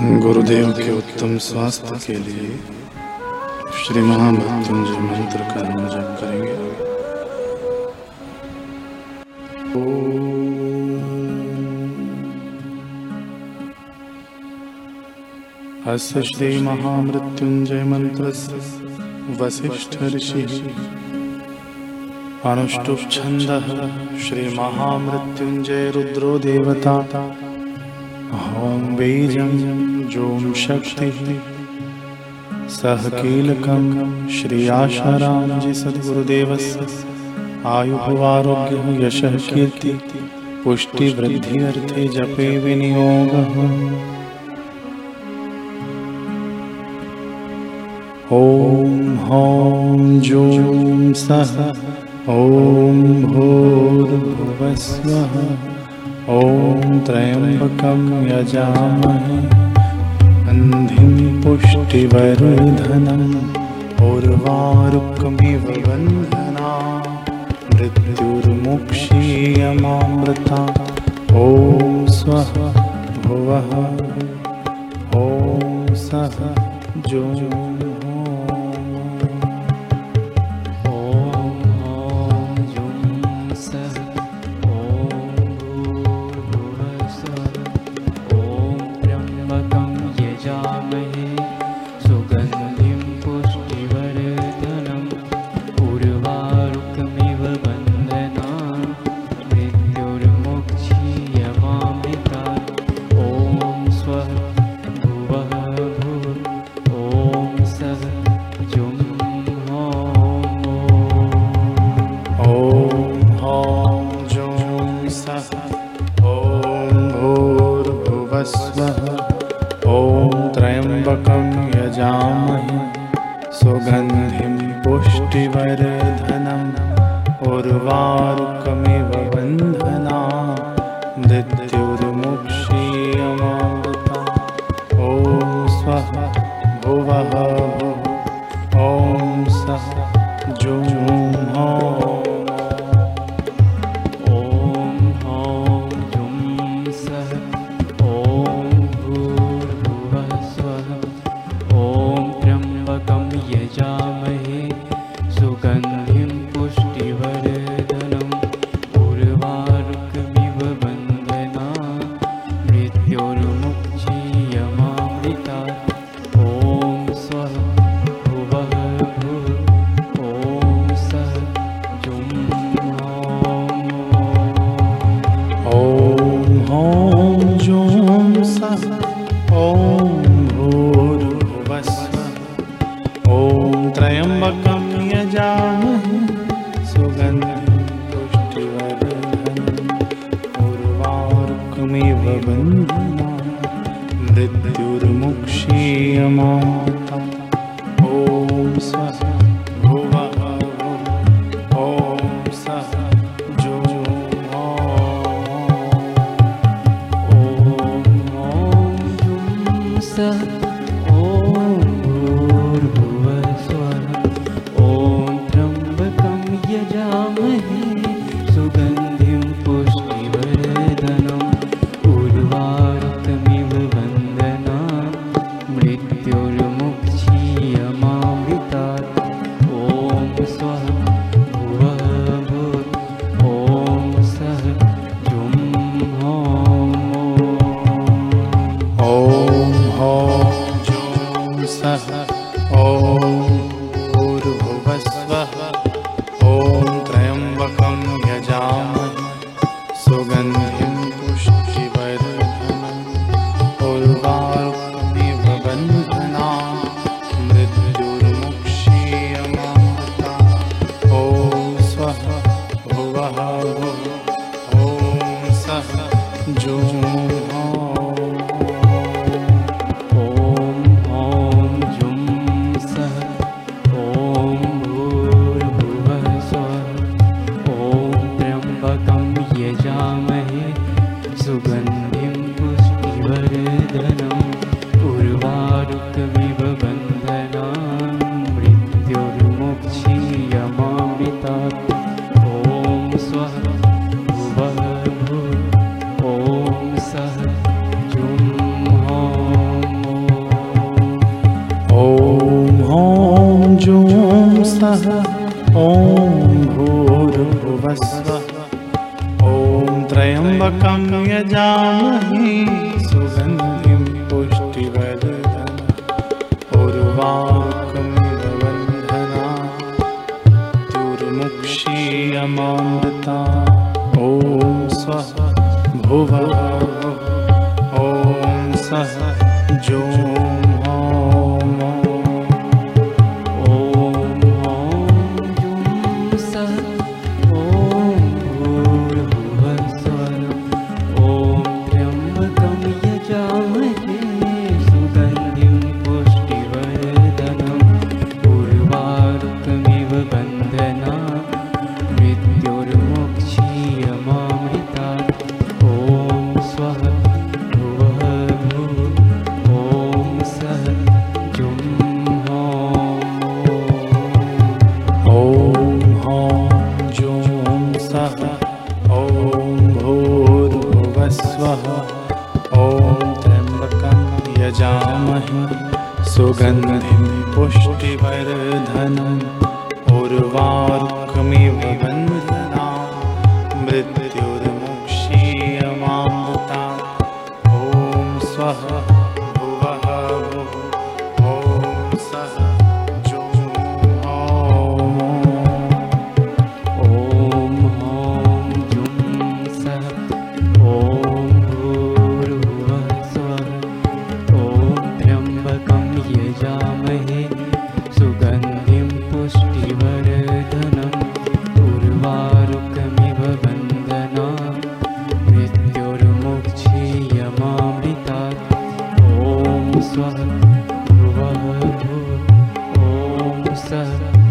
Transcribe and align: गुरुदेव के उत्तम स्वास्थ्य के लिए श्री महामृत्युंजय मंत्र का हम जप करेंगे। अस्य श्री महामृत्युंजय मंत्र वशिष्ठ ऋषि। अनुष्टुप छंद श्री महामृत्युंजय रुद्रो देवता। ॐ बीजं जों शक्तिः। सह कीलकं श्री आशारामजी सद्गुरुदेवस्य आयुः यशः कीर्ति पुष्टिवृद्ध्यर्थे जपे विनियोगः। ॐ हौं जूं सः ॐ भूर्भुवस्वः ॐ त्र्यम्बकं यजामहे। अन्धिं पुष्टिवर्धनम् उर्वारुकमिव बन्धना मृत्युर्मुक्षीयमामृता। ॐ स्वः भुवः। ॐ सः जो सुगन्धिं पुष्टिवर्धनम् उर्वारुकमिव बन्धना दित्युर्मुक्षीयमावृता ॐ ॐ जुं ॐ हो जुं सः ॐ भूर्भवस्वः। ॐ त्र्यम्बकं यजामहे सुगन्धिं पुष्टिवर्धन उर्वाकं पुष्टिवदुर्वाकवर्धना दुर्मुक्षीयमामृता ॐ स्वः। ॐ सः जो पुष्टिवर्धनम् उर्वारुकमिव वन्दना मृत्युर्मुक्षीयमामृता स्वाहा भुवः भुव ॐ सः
गुरुदेव 0.00 0.70
के 0.70 0.90
उत्तम 0.98 1.38
स्वास्थ्य 1.38 1.98
के 2.06 2.14
लिए 2.14 2.56
श्री 3.84 4.00
महामृत्युंजय 4.00 5.00
मंत्र 5.00 5.38
का 5.38 5.66
हम 5.66 5.88
जप 5.88 6.16
करेंगे। 6.20 6.54
अस्य 15.92 16.22
श्री 16.22 16.60
महामृत्युंजय 16.60 17.84
मंत्र 17.84 18.24
वशिष्ठ 19.40 20.02
ऋषि। 20.02 20.42
अनुष्टुप 22.44 22.98
छंद 23.10 23.48
श्री 24.22 24.48
महामृत्युंजय 24.56 25.90
रुद्रो 25.90 26.38
देवता। 26.38 27.36
ॐ 28.32 28.96
बीजं 28.96 29.50
जों 30.08 30.52
शक्तिः। 30.56 31.18
सह 32.74 33.08
कीलकं 33.08 33.82
श्री 34.36 34.60
आशारामजी 34.76 35.72
सद्गुरुदेवस्य 35.80 36.86
आयुः 37.72 38.06
यशः 39.04 39.36
कीर्ति 39.48 39.92
पुष्टिवृद्ध्यर्थे 40.64 42.06
जपे 42.14 42.48
विनियोगः। 42.58 43.58
ॐ 48.32 49.16
हौं 49.26 50.20
जूं 50.20 51.12
सः 51.24 51.52
ॐ 52.38 53.04
भूर्भुवस्वः 53.34 55.36
ॐ 56.28 56.98
त्र्यम्बकं 57.06 58.00
यजामहे। 58.26 59.38
अन्धिं 60.50 61.14
पुष्टिवर्धनम् 61.42 63.34
उर्वारुकमिव 64.02 65.64
बन्धना 65.86 66.70
मृत्युर्मुक्षीयमामृता। 67.74 70.60
ॐ 71.32 71.34
स्वः 72.06 72.52
भुवः। 73.22 73.70
ॐ 75.20 75.22
सः 75.94 76.36
जो 77.08 77.22
सुगन्धिं 123.58 124.54
पुष्टिवर्धनम् 124.82 126.68
उर्वारुकमिव 127.52 129.10
बन्धना 129.34 130.20
दित्युर्मुक्षीयमावृता 131.28 131.91
ॐ 191.92 191.98
ॐ 196.38 197.01
जुं 242.92 243.31
ॐ 297.12 297.18
हो 302.88 303.02
जुं 303.82 304.64
सः 304.64 305.04
ॐ 305.80 306.54
भूर्भवस्वः। 306.76 308.46
ॐ 309.50 310.06
त्र्यम्बकं 310.12 311.04
यजामहे 311.32 312.54
सुगन्धिं 313.08 314.02
पुष्टिवर्धन 314.30 315.76
उर्वाकं 316.80 318.08
पुष्टिवदुर्वाकवर्धना 318.16 319.46
दुर्मुक्षीयमामृता 320.96 321.88
ॐ 324.18 324.88
स्वः। 325.00 325.41
ॐ 326.12 326.26
सः 328.76 329.12
जो 329.86 330.00
पुष्टिवर्धनम् 378.32 379.40
उर्वारुकमिव 380.18 381.80
वन्दना 382.02 382.86
मृत्युर्मुक्षीयमामृता 383.84 384.21
स्वाहा 420.10 420.44
भुवः 421.10 421.62
भुव 422.02 422.28
ॐ 423.02 423.74
सः 423.84 424.41